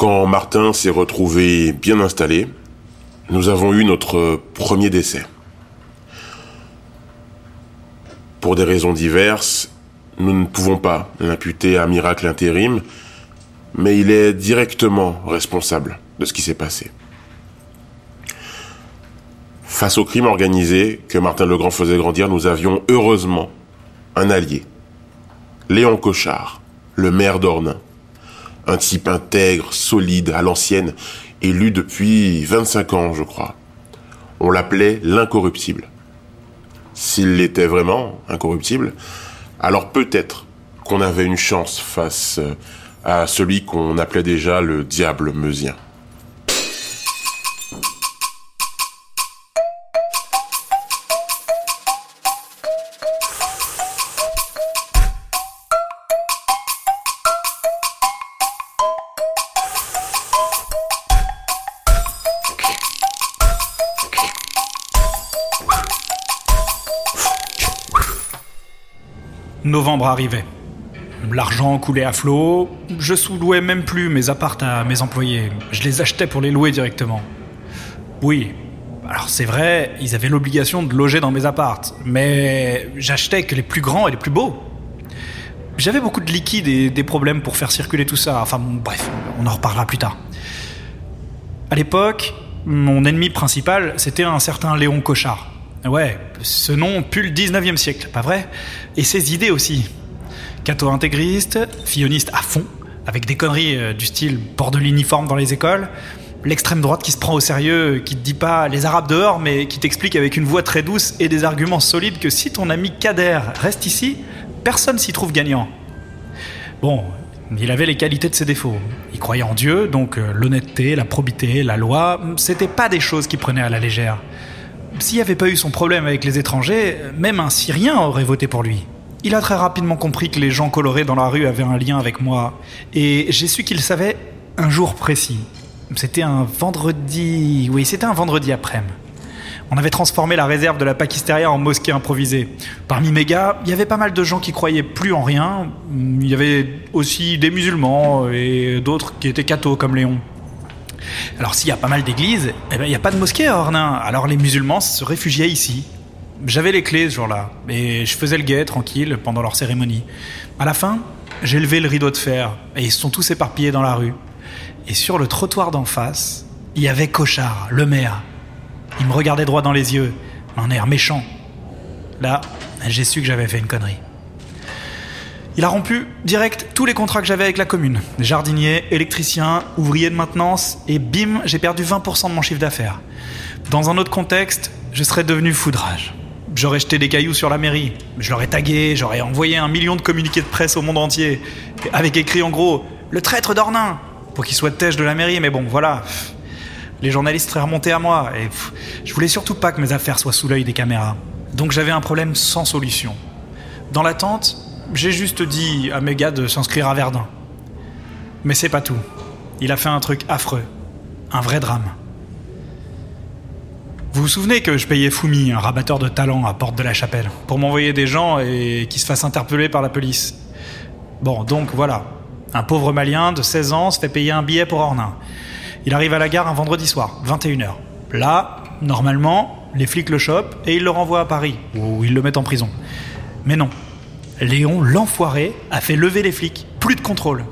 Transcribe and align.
Quand 0.00 0.24
Martin 0.24 0.72
s'est 0.72 0.88
retrouvé 0.88 1.72
bien 1.72 2.00
installé, 2.00 2.48
nous 3.28 3.50
avons 3.50 3.74
eu 3.74 3.84
notre 3.84 4.40
premier 4.54 4.88
décès. 4.88 5.26
Pour 8.40 8.54
des 8.56 8.64
raisons 8.64 8.94
diverses, 8.94 9.70
nous 10.18 10.32
ne 10.32 10.46
pouvons 10.46 10.78
pas 10.78 11.10
l'imputer 11.20 11.76
à 11.76 11.86
miracle 11.86 12.26
intérim, 12.26 12.80
mais 13.74 13.98
il 13.98 14.10
est 14.10 14.32
directement 14.32 15.20
responsable 15.26 15.98
de 16.18 16.24
ce 16.24 16.32
qui 16.32 16.40
s'est 16.40 16.54
passé. 16.54 16.90
Face 19.64 19.98
au 19.98 20.06
crime 20.06 20.24
organisé 20.24 21.02
que 21.08 21.18
Martin 21.18 21.44
Legrand 21.44 21.70
faisait 21.70 21.98
grandir, 21.98 22.30
nous 22.30 22.46
avions 22.46 22.82
heureusement 22.88 23.50
un 24.16 24.30
allié. 24.30 24.64
Léon 25.68 25.98
Cochard, 25.98 26.62
le 26.94 27.10
maire 27.10 27.38
d'Ornain. 27.38 27.76
Un 28.70 28.76
type 28.76 29.08
intègre, 29.08 29.72
solide, 29.72 30.30
à 30.30 30.42
l'ancienne, 30.42 30.94
élu 31.42 31.72
depuis 31.72 32.44
25 32.44 32.92
ans, 32.92 33.14
je 33.14 33.24
crois. 33.24 33.56
On 34.38 34.52
l'appelait 34.52 35.00
l'incorruptible. 35.02 35.88
S'il 36.94 37.34
l'était 37.34 37.66
vraiment, 37.66 38.20
incorruptible, 38.28 38.92
alors 39.58 39.90
peut-être 39.90 40.46
qu'on 40.84 41.00
avait 41.00 41.24
une 41.24 41.36
chance 41.36 41.80
face 41.80 42.38
euh, 42.38 42.54
à 43.02 43.26
celui 43.26 43.64
qu'on 43.64 43.98
appelait 43.98 44.22
déjà 44.22 44.60
le 44.60 44.84
diable 44.84 45.32
meusien. 45.32 45.74
Novembre 69.64 70.06
arrivait. 70.06 70.44
L'argent 71.30 71.78
coulait 71.78 72.04
à 72.04 72.12
flot, 72.12 72.70
je 72.98 73.14
sous-louais 73.14 73.60
même 73.60 73.84
plus 73.84 74.08
mes 74.08 74.30
appartes 74.30 74.62
à 74.62 74.84
mes 74.84 75.02
employés, 75.02 75.50
je 75.70 75.82
les 75.82 76.00
achetais 76.00 76.26
pour 76.26 76.40
les 76.40 76.50
louer 76.50 76.70
directement. 76.70 77.20
Oui, 78.22 78.52
alors 79.06 79.28
c'est 79.28 79.44
vrai, 79.44 79.92
ils 80.00 80.14
avaient 80.14 80.30
l'obligation 80.30 80.82
de 80.82 80.94
loger 80.94 81.20
dans 81.20 81.30
mes 81.30 81.44
appartes, 81.44 81.94
mais 82.06 82.88
j'achetais 82.96 83.42
que 83.42 83.54
les 83.54 83.62
plus 83.62 83.82
grands 83.82 84.08
et 84.08 84.12
les 84.12 84.16
plus 84.16 84.30
beaux. 84.30 84.62
J'avais 85.76 86.00
beaucoup 86.00 86.20
de 86.20 86.32
liquide 86.32 86.66
et 86.66 86.88
des 86.88 87.04
problèmes 87.04 87.42
pour 87.42 87.56
faire 87.56 87.70
circuler 87.70 88.06
tout 88.06 88.16
ça, 88.16 88.40
enfin 88.40 88.58
bref, 88.58 89.10
on 89.38 89.46
en 89.46 89.52
reparlera 89.52 89.86
plus 89.86 89.98
tard. 89.98 90.16
À 91.70 91.74
l'époque, 91.74 92.32
mon 92.64 93.04
ennemi 93.04 93.28
principal, 93.28 93.92
c'était 93.98 94.24
un 94.24 94.38
certain 94.38 94.74
Léon 94.74 95.02
Cochard. 95.02 95.49
Ouais, 95.86 96.18
ce 96.42 96.72
nom 96.72 97.02
pue 97.02 97.22
le 97.22 97.30
19e 97.30 97.76
siècle, 97.76 98.08
pas 98.12 98.20
vrai? 98.20 98.46
Et 98.98 99.02
ses 99.02 99.32
idées 99.32 99.50
aussi. 99.50 99.88
Catho-intégriste, 100.64 101.58
filloniste 101.86 102.30
à 102.34 102.42
fond, 102.42 102.64
avec 103.06 103.24
des 103.24 103.34
conneries 103.34 103.76
euh, 103.76 103.92
du 103.94 104.04
style 104.04 104.38
port 104.38 104.70
de 104.70 104.78
l'uniforme 104.78 105.26
dans 105.26 105.36
les 105.36 105.54
écoles, 105.54 105.88
l'extrême 106.44 106.82
droite 106.82 107.02
qui 107.02 107.12
se 107.12 107.16
prend 107.16 107.32
au 107.32 107.40
sérieux, 107.40 108.02
qui 108.04 108.14
te 108.14 108.20
dit 108.20 108.34
pas 108.34 108.68
les 108.68 108.84
arabes 108.84 109.08
dehors, 109.08 109.38
mais 109.38 109.68
qui 109.68 109.78
t'explique 109.78 110.16
avec 110.16 110.36
une 110.36 110.44
voix 110.44 110.62
très 110.62 110.82
douce 110.82 111.14
et 111.18 111.30
des 111.30 111.44
arguments 111.44 111.80
solides 111.80 112.18
que 112.18 112.28
si 112.28 112.52
ton 112.52 112.68
ami 112.68 112.92
Kader 112.98 113.40
reste 113.58 113.86
ici, 113.86 114.18
personne 114.64 114.98
s'y 114.98 115.14
trouve 115.14 115.32
gagnant. 115.32 115.66
Bon, 116.82 117.04
il 117.58 117.70
avait 117.70 117.86
les 117.86 117.96
qualités 117.96 118.28
de 118.28 118.34
ses 118.34 118.44
défauts. 118.44 118.78
Il 119.14 119.18
croyait 119.18 119.42
en 119.42 119.54
Dieu, 119.54 119.88
donc 119.88 120.18
euh, 120.18 120.30
l'honnêteté, 120.34 120.94
la 120.94 121.06
probité, 121.06 121.62
la 121.62 121.78
loi, 121.78 122.20
c'était 122.36 122.68
pas 122.68 122.90
des 122.90 123.00
choses 123.00 123.26
qu'il 123.26 123.38
prenait 123.38 123.62
à 123.62 123.70
la 123.70 123.80
légère. 123.80 124.18
S'il 124.98 125.16
n'y 125.16 125.22
avait 125.22 125.36
pas 125.36 125.48
eu 125.48 125.56
son 125.56 125.70
problème 125.70 126.06
avec 126.06 126.24
les 126.24 126.38
étrangers, 126.38 126.96
même 127.16 127.40
un 127.40 127.50
Syrien 127.50 127.98
aurait 128.00 128.24
voté 128.24 128.46
pour 128.46 128.62
lui. 128.62 128.86
Il 129.22 129.34
a 129.34 129.40
très 129.40 129.54
rapidement 129.54 129.96
compris 129.96 130.30
que 130.30 130.40
les 130.40 130.50
gens 130.50 130.68
colorés 130.68 131.04
dans 131.04 131.14
la 131.14 131.28
rue 131.28 131.46
avaient 131.46 131.62
un 131.62 131.78
lien 131.78 131.98
avec 131.98 132.20
moi, 132.20 132.58
et 132.94 133.26
j'ai 133.30 133.46
su 133.46 133.64
qu'il 133.64 133.80
savait 133.80 134.16
un 134.56 134.70
jour 134.70 134.94
précis. 134.94 135.40
C'était 135.96 136.22
un 136.22 136.44
vendredi... 136.44 137.68
Oui, 137.72 137.84
c'était 137.84 138.06
un 138.06 138.12
vendredi 138.12 138.52
après-midi. 138.52 138.92
On 139.72 139.76
avait 139.76 139.90
transformé 139.90 140.34
la 140.34 140.46
réserve 140.46 140.78
de 140.78 140.84
la 140.84 140.94
Pakisteria 140.94 141.48
en 141.50 141.58
mosquée 141.58 141.92
improvisée. 141.92 142.48
Parmi 142.88 143.12
mes 143.12 143.24
gars, 143.24 143.60
il 143.64 143.70
y 143.70 143.72
avait 143.72 143.86
pas 143.86 143.96
mal 143.96 144.12
de 144.12 144.24
gens 144.24 144.40
qui 144.40 144.50
croyaient 144.50 144.82
plus 144.82 145.12
en 145.12 145.22
rien. 145.22 145.68
Il 145.94 146.26
y 146.26 146.34
avait 146.34 146.66
aussi 146.92 147.38
des 147.38 147.52
musulmans 147.52 148.28
et 148.30 148.80
d'autres 148.80 149.14
qui 149.20 149.28
étaient 149.28 149.44
cathos 149.44 149.76
comme 149.76 149.94
Léon. 149.94 150.18
Alors 151.38 151.54
s'il 151.54 151.68
y 151.68 151.72
a 151.72 151.76
pas 151.76 151.88
mal 151.88 152.02
d'églises, 152.02 152.52
eh 152.72 152.76
ben, 152.76 152.84
il 152.84 152.88
n'y 152.88 152.94
a 152.94 153.00
pas 153.00 153.10
de 153.10 153.16
mosquée 153.16 153.46
à 153.46 153.56
Ornain. 153.56 153.94
Alors 153.94 154.26
les 154.26 154.36
musulmans 154.36 154.80
se 154.80 155.04
réfugiaient 155.04 155.48
ici. 155.48 155.84
J'avais 156.46 156.72
les 156.72 156.82
clés 156.82 157.10
ce 157.10 157.16
jour-là, 157.16 157.50
et 157.68 158.06
je 158.06 158.16
faisais 158.16 158.38
le 158.38 158.44
guet 158.44 158.64
tranquille 158.64 159.18
pendant 159.22 159.42
leur 159.42 159.56
cérémonie. 159.56 160.04
À 160.58 160.64
la 160.64 160.72
fin, 160.72 160.98
j'ai 161.42 161.60
levé 161.60 161.80
le 161.80 161.88
rideau 161.88 162.10
de 162.10 162.16
fer, 162.16 162.52
et 162.76 162.82
ils 162.82 162.92
sont 162.92 163.10
tous 163.10 163.30
éparpillés 163.30 163.72
dans 163.72 163.82
la 163.82 163.94
rue. 163.94 164.14
Et 164.88 164.94
sur 164.94 165.18
le 165.18 165.26
trottoir 165.26 165.70
d'en 165.70 165.84
face, 165.84 166.46
il 166.74 166.82
y 166.82 166.88
avait 166.88 167.08
Cochard, 167.08 167.68
le 167.70 167.84
maire. 167.84 168.22
Il 169.00 169.06
me 169.06 169.12
regardait 169.12 169.44
droit 169.44 169.60
dans 169.60 169.72
les 169.72 169.94
yeux, 169.94 170.14
un 170.56 170.70
air 170.70 170.86
méchant. 170.86 171.22
Là, 172.20 172.40
j'ai 172.86 173.04
su 173.04 173.20
que 173.20 173.26
j'avais 173.26 173.46
fait 173.46 173.58
une 173.58 173.66
connerie. 173.66 173.98
Il 175.56 175.64
a 175.64 175.68
rompu 175.68 176.06
direct 176.24 176.68
tous 176.74 176.86
les 176.86 176.94
contrats 176.94 177.20
que 177.20 177.26
j'avais 177.26 177.42
avec 177.42 177.58
la 177.58 177.64
commune. 177.64 178.00
Jardinier, 178.20 178.84
électricien, 178.92 179.64
ouvrier 179.76 180.08
de 180.08 180.14
maintenance, 180.14 180.78
et 180.86 181.00
bim, 181.00 181.42
j'ai 181.44 181.58
perdu 181.58 181.82
20% 181.82 182.28
de 182.28 182.34
mon 182.34 182.42
chiffre 182.42 182.60
d'affaires. 182.60 183.00
Dans 183.68 183.90
un 183.90 183.98
autre 183.98 184.12
contexte, 184.12 184.70
je 184.92 185.02
serais 185.02 185.24
devenu 185.24 185.52
foudrage. 185.52 186.14
J'aurais 186.54 186.78
jeté 186.78 186.98
des 186.98 187.08
cailloux 187.08 187.34
sur 187.34 187.48
la 187.48 187.58
mairie, 187.58 187.92
je 188.18 188.30
l'aurais 188.30 188.46
tagué, 188.46 188.94
j'aurais 188.96 189.20
envoyé 189.20 189.56
un 189.56 189.68
million 189.68 189.96
de 189.96 190.02
communiqués 190.02 190.40
de 190.40 190.46
presse 190.46 190.76
au 190.76 190.82
monde 190.82 190.98
entier, 190.98 191.40
avec 191.92 192.16
écrit 192.16 192.42
en 192.42 192.50
gros 192.50 192.84
Le 193.10 193.20
traître 193.20 193.54
d'Ornain 193.54 193.98
pour 194.34 194.44
qu'il 194.44 194.54
soit 194.54 194.70
têche 194.70 194.96
de 194.96 195.04
la 195.04 195.16
mairie, 195.16 195.40
mais 195.40 195.50
bon, 195.50 195.64
voilà. 195.68 196.04
Les 197.02 197.10
journalistes 197.10 197.50
seraient 197.50 197.62
remontés 197.62 197.92
à 197.92 197.98
moi, 197.98 198.30
et 198.36 198.48
je 199.04 199.12
voulais 199.14 199.28
surtout 199.28 199.54
pas 199.54 199.72
que 199.72 199.80
mes 199.80 199.92
affaires 199.92 200.18
soient 200.18 200.32
sous 200.32 200.46
l'œil 200.46 200.64
des 200.64 200.72
caméras. 200.72 201.16
Donc 201.54 201.72
j'avais 201.72 201.90
un 201.90 202.00
problème 202.00 202.36
sans 202.36 202.64
solution. 202.64 203.16
Dans 203.92 204.02
l'attente, 204.02 204.56
j'ai 204.94 205.12
juste 205.12 205.42
dit 205.42 205.90
à 205.92 206.00
mes 206.00 206.14
gars 206.14 206.30
de 206.30 206.46
s'inscrire 206.46 206.88
à 206.88 206.94
Verdun. 206.94 207.26
Mais 208.44 208.54
c'est 208.54 208.68
pas 208.68 208.80
tout. 208.80 208.96
Il 209.60 209.72
a 209.72 209.76
fait 209.76 209.88
un 209.88 210.00
truc 210.00 210.22
affreux. 210.28 210.64
Un 211.32 211.40
vrai 211.40 211.60
drame. 211.60 211.84
Vous 214.12 214.22
vous 214.22 214.28
souvenez 214.28 214.60
que 214.60 214.76
je 214.76 214.88
payais 214.88 215.10
Foumi, 215.10 215.52
un 215.52 215.58
rabatteur 215.58 216.00
de 216.00 216.08
talent 216.08 216.44
à 216.44 216.54
Porte 216.54 216.76
de 216.76 216.82
la 216.82 216.92
Chapelle, 216.92 217.30
pour 217.46 217.58
m'envoyer 217.58 217.92
des 217.92 218.08
gens 218.08 218.40
et 218.40 218.88
qui 218.90 218.98
se 218.98 219.06
fassent 219.06 219.22
interpeller 219.22 219.68
par 219.68 219.82
la 219.82 219.88
police 219.88 220.34
Bon, 221.22 221.44
donc 221.44 221.68
voilà. 221.74 222.04
Un 222.52 222.64
pauvre 222.64 222.92
Malien 222.92 223.32
de 223.32 223.42
16 223.42 223.72
ans 223.72 223.90
se 223.92 224.00
fait 224.00 224.08
payer 224.08 224.32
un 224.32 224.42
billet 224.42 224.66
pour 224.66 224.80
Ornain. 224.80 225.14
Il 225.86 225.94
arrive 225.94 226.12
à 226.14 226.18
la 226.18 226.28
gare 226.28 226.48
un 226.48 226.54
vendredi 226.54 226.86
soir, 226.86 227.22
21h. 227.24 227.70
Là, 228.12 228.64
normalement, 228.82 229.68
les 229.74 229.86
flics 229.86 230.10
le 230.10 230.18
chopent 230.18 230.56
et 230.66 230.74
ils 230.74 230.82
le 230.82 230.90
renvoient 230.90 231.20
à 231.20 231.24
Paris, 231.26 231.56
où 231.76 232.02
ils 232.02 232.12
le 232.12 232.22
mettent 232.22 232.36
en 232.36 232.42
prison. 232.42 232.68
Mais 233.44 233.56
non, 233.56 233.70
Léon, 234.40 234.80
l'enfoiré, 234.80 235.54
a 235.70 235.80
fait 235.80 235.96
lever 235.96 236.22
les 236.22 236.32
flics. 236.32 236.66
Plus 236.78 236.96
de 236.96 237.00
contrôle. 237.00 237.44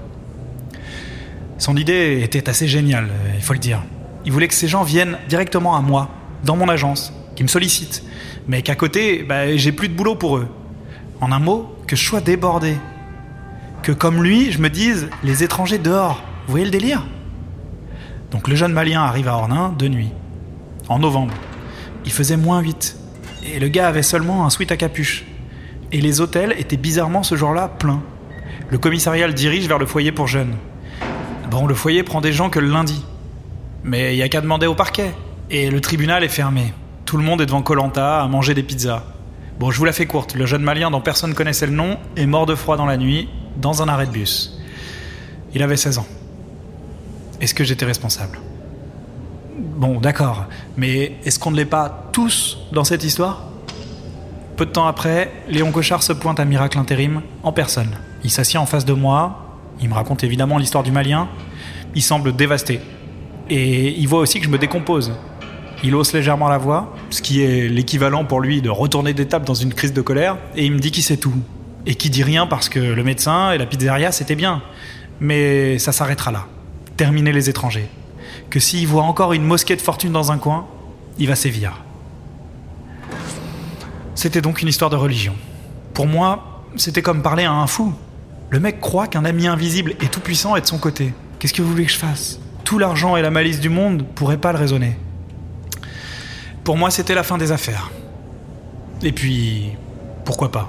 Son 1.59 1.77
idée 1.77 2.21
était 2.23 2.49
assez 2.49 2.69
géniale, 2.69 3.09
il 3.35 3.43
faut 3.43 3.53
le 3.53 3.59
dire. 3.59 3.83
Il 4.25 4.33
voulait 4.33 4.49
que 4.49 4.55
ces 4.55 4.69
gens 4.69 4.85
viennent 4.85 5.19
directement 5.29 5.77
à 5.77 5.81
moi, 5.81 6.09
dans 6.45 6.57
mon 6.57 6.69
agence, 6.69 7.13
qui 7.35 7.43
me 7.43 7.49
sollicitent, 7.49 8.05
mais 8.47 8.63
qu'à 8.63 8.75
côté, 8.75 9.23
bah, 9.23 9.57
j'ai 9.57 9.73
plus 9.73 9.89
de 9.89 9.95
boulot 9.95 10.15
pour 10.15 10.37
eux. 10.37 10.49
En 11.21 11.33
un 11.33 11.41
mot, 11.41 11.77
que 11.87 11.97
je 11.97 12.05
sois 12.05 12.21
débordé. 12.21 12.77
Que 13.83 13.93
comme 13.93 14.23
lui, 14.23 14.53
je 14.53 14.59
me 14.59 14.71
dise, 14.71 15.09
les 15.25 15.43
étrangers 15.43 15.79
dehors, 15.79 16.23
vous 16.47 16.53
voyez 16.53 16.65
le 16.65 16.71
délire? 16.71 17.07
Donc 18.31 18.49
le 18.49 18.55
jeune 18.55 18.73
malien 18.73 19.03
arrive 19.03 19.29
à 19.29 19.35
Ornain 19.35 19.75
de 19.79 19.89
nuit, 19.89 20.11
en 20.89 20.99
novembre. 20.99 21.35
Il 22.05 22.13
faisait 22.13 22.37
moins 22.37 22.61
8, 22.61 22.97
et 23.47 23.59
le 23.59 23.69
gars 23.69 23.89
avait 23.89 24.03
seulement 24.03 24.47
un 24.47 24.51
sweat 24.51 24.71
à 24.71 24.77
capuche. 24.77 25.25
Et 25.91 26.01
les 26.01 26.21
hôtels 26.21 26.55
étaient 26.59 26.77
bizarrement 26.77 27.23
ce 27.23 27.35
jour-là 27.35 27.69
pleins. 27.69 28.03
Le 28.71 28.79
commissariat 28.79 29.27
le 29.27 29.33
dirige 29.33 29.67
vers 29.67 29.79
le 29.79 29.87
foyer 29.87 30.13
pour 30.13 30.27
jeunes. 30.27 30.55
Bon, 31.51 31.67
le 31.67 31.75
foyer 31.75 32.03
prend 32.03 32.21
des 32.21 32.33
gens 32.33 32.51
que 32.51 32.61
le 32.61 32.69
lundi. 32.69 33.03
Mais 33.85 34.13
il 34.15 34.17
n'y 34.17 34.23
a 34.23 34.29
qu'à 34.29 34.43
demander 34.43 34.67
au 34.67 34.75
parquet. 34.75 35.15
Et 35.51 35.71
le 35.71 35.81
tribunal 35.81 36.23
est 36.25 36.29
fermé. 36.29 36.75
Tout 37.07 37.17
le 37.17 37.23
monde 37.23 37.41
est 37.41 37.47
devant 37.47 37.63
Colanta 37.63 38.21
à 38.21 38.29
manger 38.29 38.53
des 38.53 38.63
pizzas. 38.63 39.03
Bon, 39.59 39.71
je 39.71 39.79
vous 39.79 39.87
la 39.87 39.93
fais 39.93 40.05
courte. 40.05 40.35
Le 40.35 40.45
jeune 40.45 40.63
malien 40.63 40.91
dont 40.91 41.01
personne 41.01 41.33
connaissait 41.33 41.67
le 41.67 41.73
nom 41.73 41.97
est 42.17 42.27
mort 42.27 42.45
de 42.45 42.55
froid 42.55 42.77
dans 42.77 42.85
la 42.85 42.99
nuit, 42.99 43.31
dans 43.57 43.83
un 43.83 43.89
arrêt 43.89 44.07
de 44.07 44.13
bus. 44.13 44.61
Il 45.55 45.63
avait 45.63 45.79
16 45.79 45.99
ans. 45.99 46.07
Est-ce 47.41 47.55
que 47.55 47.65
j'étais 47.65 47.87
responsable? 47.87 48.39
Bon, 49.57 49.99
d'accord. 50.01 50.45
Mais 50.77 51.17
est-ce 51.25 51.39
qu'on 51.39 51.51
ne 51.51 51.57
l'est 51.57 51.65
pas 51.65 52.11
tous 52.13 52.59
dans 52.73 52.85
cette 52.85 53.05
histoire? 53.05 53.48
Peu 54.59 54.67
de 54.67 54.73
temps 54.73 54.89
après, 54.89 55.31
Léon 55.49 55.71
Cochard 55.71 56.03
se 56.03 56.13
pointe 56.13 56.41
à 56.41 56.45
Miracle 56.45 56.79
Intérim 56.79 57.23
en 57.45 57.53
personne. 57.53 57.97
Il 58.25 58.31
s'assied 58.31 58.59
en 58.59 58.67
face 58.67 58.85
de 58.85 58.93
moi, 58.93 59.57
il 59.81 59.89
me 59.89 59.95
raconte 59.95 60.25
évidemment 60.25 60.59
l'histoire 60.59 60.83
du 60.83 60.91
Malien, 60.91 61.29
Il 61.95 62.03
semble 62.03 62.35
dévasté. 62.35 62.81
Et 63.49 63.97
il 63.97 64.09
voit 64.09 64.19
aussi 64.19 64.41
que 64.41 64.45
je 64.45 64.51
me 64.51 64.59
décompose. 64.59 65.13
Il 65.85 65.95
hausse 65.95 66.13
légèrement 66.13 66.49
la 66.49 66.59
voix, 66.59 66.93
ce 67.11 67.23
qui 67.23 67.41
est 67.41 67.69
l'équivalent 67.69 68.25
pour 68.25 68.41
lui 68.41 68.61
de 68.61 68.69
retourner 68.69 69.15
d'étape 69.15 69.45
dans 69.45 69.55
une 69.55 69.73
crise 69.73 69.93
de 69.93 70.03
colère, 70.03 70.37
et 70.57 70.67
il 70.67 70.73
me 70.73 70.81
dit 70.81 70.91
qu'il 70.91 71.05
sait 71.05 71.19
tout. 71.19 71.35
Et 71.87 71.95
qu'il 71.95 72.11
dit 72.11 72.25
rien 72.25 72.49
parce 72.49 72.69
que 72.69 72.81
le 72.81 73.05
médecin 73.05 73.53
et 73.53 73.59
la 73.59 73.65
pizzeria, 73.65 74.11
c'était 74.11 74.35
bien. 74.35 74.61
Mais 75.21 75.79
ça 75.79 75.93
s'arrêtera 75.93 76.33
là. 76.33 76.47
Terminer 76.97 77.31
les 77.31 77.49
étrangers. 77.49 77.89
Que 78.51 78.59
s'il 78.59 78.89
voit 78.89 79.05
encore 79.05 79.33
une 79.35 79.45
mosquée 79.45 79.77
de 79.77 79.81
fortune 79.81 80.11
dans 80.11 80.33
un 80.33 80.39
coin, 80.39 80.67
il 81.21 81.29
va 81.29 81.37
sévir. 81.37 81.85
C'était 84.19 84.41
donc 84.41 84.63
une 84.63 84.67
histoire 84.67 84.91
de 84.91 84.97
religion. 84.97 85.37
Pour 85.95 86.09
moi, 86.09 86.65
c'était 86.75 87.03
comme 87.03 87.23
parler 87.23 87.45
à 87.45 87.53
un 87.53 87.69
fou. 87.69 87.95
Le 88.51 88.59
mec 88.59 88.81
croit 88.81 89.07
qu'un 89.07 89.25
ami 89.25 89.47
invisible 89.47 89.93
et 90.01 90.09
tout-puissant 90.09 90.57
est 90.57 90.61
de 90.61 90.67
son 90.67 90.79
côté. 90.79 91.15
Qu'est-ce 91.39 91.55
que 91.55 91.63
vous 91.63 91.71
voulez 91.71 91.87
que 91.87 91.93
je 91.93 91.99
fasse? 91.99 92.41
Tout 92.65 92.81
l'argent 92.81 93.17
et 93.17 93.23
la 93.23 93.31
malice 93.31 93.61
du 93.61 93.69
monde 93.69 94.05
pourraient 94.17 94.37
pas 94.37 94.51
le 94.51 94.59
raisonner. 94.59 94.99
Pour 96.65 96.77
moi, 96.77 96.91
c'était 96.91 97.15
la 97.15 97.23
fin 97.23 97.39
des 97.39 97.53
affaires. 97.53 97.93
Et 99.05 99.13
puis, 99.13 99.77
pourquoi 100.25 100.51
pas? 100.51 100.69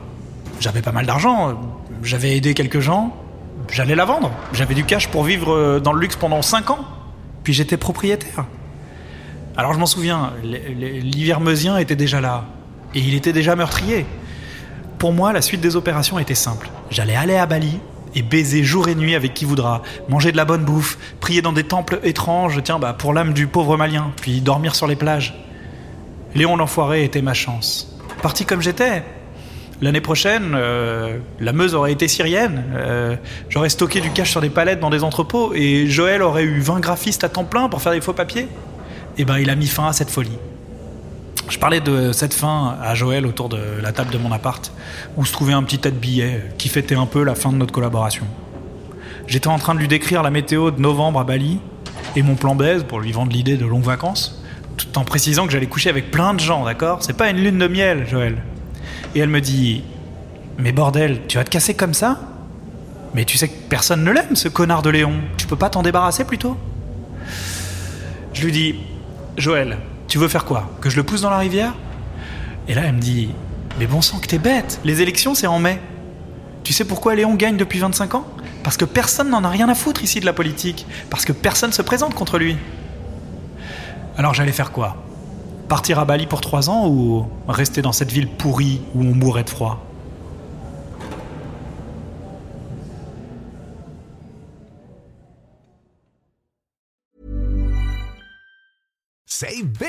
J'avais 0.60 0.84
pas 0.84 0.92
mal 0.92 1.08
d'argent, 1.08 1.60
j'avais 2.04 2.38
aidé 2.38 2.54
quelques 2.54 2.82
gens, 2.82 3.18
j'allais 3.72 3.96
la 3.96 4.06
vendre. 4.06 4.32
J'avais 4.54 4.76
du 4.76 4.84
cash 4.84 5.08
pour 5.08 5.24
vivre 5.24 5.56
euh, 5.56 5.80
dans 5.80 5.94
le 5.94 6.02
luxe 6.02 6.18
pendant 6.18 6.44
5 6.44 6.70
ans. 6.70 6.86
Puis 7.44 7.54
j'étais 7.54 7.78
propriétaire. 7.78 8.46
Alors 9.58 9.74
je 9.74 9.80
m'en 9.80 9.88
souviens, 9.88 10.34
l'Hivermeusien 10.44 11.80
était 11.80 11.96
déjà 11.96 12.22
là. 12.22 12.46
Et 12.96 13.00
il 13.00 13.14
était 13.16 13.34
déjà 13.34 13.56
meurtrier. 13.56 14.06
Pour 14.98 15.14
moi, 15.14 15.32
la 15.32 15.42
suite 15.42 15.62
des 15.62 15.76
opérations 15.76 16.20
était 16.20 16.36
simple. 16.36 16.70
J'allais 16.90 17.16
aller 17.16 17.36
à 17.36 17.46
Bali 17.46 17.80
et 18.16 18.22
baiser 18.22 18.64
jour 18.64 18.88
et 18.88 18.96
nuit 18.96 19.16
avec 19.16 19.34
qui 19.34 19.46
voudra, 19.46 19.82
manger 20.10 20.32
de 20.32 20.38
la 20.38 20.46
bonne 20.46 20.66
bouffe, 20.66 20.98
prier 21.20 21.42
dans 21.42 21.54
des 21.54 21.64
temples 21.64 22.00
étranges, 22.04 22.60
tiens, 22.64 22.80
bah, 22.80 22.94
pour 22.94 23.14
l'âme 23.14 23.34
du 23.34 23.48
pauvre 23.48 23.78
malien, 23.78 24.12
puis 24.22 24.42
dormir 24.42 24.76
sur 24.76 24.88
les 24.88 24.96
plages. 24.96 25.36
Léon 26.36 26.56
l'enfoiré 26.56 27.04
était 27.04 27.22
ma 27.22 27.34
chance. 27.34 27.96
Parti 28.22 28.46
comme 28.46 28.62
j'étais. 28.62 29.04
L'année 29.82 30.02
prochaine, 30.02 30.52
euh, 30.56 31.20
la 31.40 31.54
Meuse 31.54 31.74
aurait 31.74 31.94
été 31.94 32.08
syrienne. 32.08 32.66
Euh, 32.76 33.16
j'aurais 33.48 33.70
stocké 33.70 34.02
du 34.02 34.12
cash 34.12 34.32
sur 34.32 34.42
des 34.42 34.50
palettes 34.50 34.82
dans 34.82 34.90
des 34.90 35.04
entrepôts 35.04 35.54
et 35.54 35.88
Joël 35.88 36.22
aurait 36.22 36.44
eu 36.44 36.60
20 36.60 36.82
graphistes 36.82 37.24
à 37.24 37.30
temps 37.30 37.46
plein 37.46 37.70
pour 37.70 37.82
faire 37.82 37.94
des 37.94 38.02
faux 38.02 38.14
papiers. 38.14 38.48
Eh 39.18 39.24
ben, 39.24 39.38
il 39.38 39.50
a 39.50 39.56
mis 39.56 39.68
fin 39.68 39.88
à 39.88 39.94
cette 39.94 40.10
folie. 40.10 40.38
Je 41.50 41.58
parlais 41.58 41.82
de 41.82 42.12
cette 42.12 42.34
fin 42.34 42.78
à 42.82 42.94
Joël 42.94 43.26
autour 43.26 43.50
de 43.50 43.60
la 43.82 43.92
table 43.92 44.12
de 44.12 44.18
mon 44.20 44.32
appart, 44.32 44.72
où 45.18 45.26
se 45.26 45.34
trouvait 45.34 45.54
un 45.54 45.64
petit 45.64 45.80
tas 45.80 45.90
de 45.90 45.96
billets 45.96 46.44
qui 46.58 46.70
fêtait 46.70 46.96
un 46.96 47.08
peu 47.08 47.24
la 47.24 47.34
fin 47.34 47.52
de 47.52 47.58
notre 47.58 47.74
collaboration. 47.74 48.26
J'étais 49.28 49.48
en 49.48 49.58
train 49.58 49.74
de 49.74 49.80
lui 49.80 49.88
décrire 49.88 50.22
la 50.22 50.30
météo 50.30 50.70
de 50.72 50.80
novembre 50.80 51.20
à 51.20 51.24
Bali 51.24 51.60
et 52.16 52.22
mon 52.22 52.36
plan 52.36 52.56
baise 52.56 52.84
pour 52.84 53.00
lui 53.00 53.12
vendre 53.12 53.32
l'idée 53.32 53.58
de 53.58 53.66
longues 53.66 53.84
vacances 53.84 54.44
tout 54.78 54.98
en 54.98 55.04
précisant 55.04 55.46
que 55.46 55.52
j'allais 55.52 55.68
coucher 55.68 55.90
avec 55.90 56.10
plein 56.10 56.34
de 56.34 56.40
gens, 56.40 56.64
d'accord? 56.64 57.04
C'est 57.04 57.18
pas 57.18 57.30
une 57.30 57.38
lune 57.38 57.58
de 57.58 57.68
miel, 57.68 58.08
Joël. 58.08 58.38
Et 59.14 59.20
elle 59.20 59.30
me 59.30 59.42
dit 59.42 59.84
Mais 60.58 60.72
bordel, 60.72 61.22
tu 61.28 61.38
vas 61.38 61.44
te 61.44 61.50
casser 61.50 61.74
comme 61.74 61.94
ça? 61.94 62.20
Mais 63.14 63.26
tu 63.26 63.38
sais 63.38 63.50
que 63.50 63.56
personne 63.70 64.04
ne 64.04 64.12
l'aime, 64.12 64.36
ce 64.36 64.48
connard 64.48 64.82
de 64.82 64.90
Léon. 64.90 65.16
Tu 65.38 65.48
peux 65.48 65.56
pas 65.56 65.70
t'en 65.70 65.82
débarrasser 65.82 66.24
plutôt? 66.24 66.58
Je 68.34 68.46
lui 68.46 68.52
dis 68.52 68.76
Joël, 69.38 69.78
tu 70.10 70.18
veux 70.18 70.28
faire 70.28 70.44
quoi? 70.44 70.70
Que 70.82 70.90
je 70.90 70.98
le 70.98 71.04
pousse 71.04 71.22
dans 71.22 71.30
la 71.30 71.38
rivière? 71.38 71.74
Et 72.68 72.74
là, 72.74 72.82
elle 72.86 72.96
me 72.96 73.00
dit 73.00 73.30
Mais 73.80 73.88
bon 73.88 74.02
sang, 74.02 74.20
que 74.20 74.28
t'es 74.28 74.40
bête 74.40 74.82
Les 74.84 75.02
élections, 75.02 75.36
c'est 75.36 75.48
en 75.48 75.60
mai. 75.60 75.80
Tu 76.64 76.74
sais 76.74 76.84
pourquoi 76.84 77.16
Léon 77.16 77.36
gagne 77.36 77.58
depuis 77.58 77.80
25 77.80 78.16
ans? 78.16 78.26
Parce 78.64 78.76
que 78.76 78.86
personne 78.86 79.30
n'en 79.30 79.44
a 79.44 79.50
rien 79.50 79.70
à 79.70 79.76
foutre 79.76 80.04
ici 80.04 80.20
de 80.20 80.26
la 80.26 80.34
politique. 80.34 80.86
Parce 81.10 81.26
que 81.26 81.32
personne 81.32 81.72
se 81.72 81.82
présente 81.82 82.14
contre 82.16 82.38
lui. 82.38 82.58
Alors 84.18 84.34
j'allais 84.34 84.52
faire 84.52 84.72
quoi? 84.72 84.98
Partir 85.70 86.00
à 86.00 86.06
Bali 86.06 86.26
pour 86.26 86.42
trois 86.42 86.70
ans 86.70 86.88
ou 86.88 87.26
rester 87.48 87.82
dans 87.82 87.94
cette 87.94 88.12
ville 88.12 88.28
pourrie 88.28 88.82
où 88.96 89.02
on 89.02 89.16
mourrait 89.16 89.44
de 89.44 89.50
froid? 89.50 89.89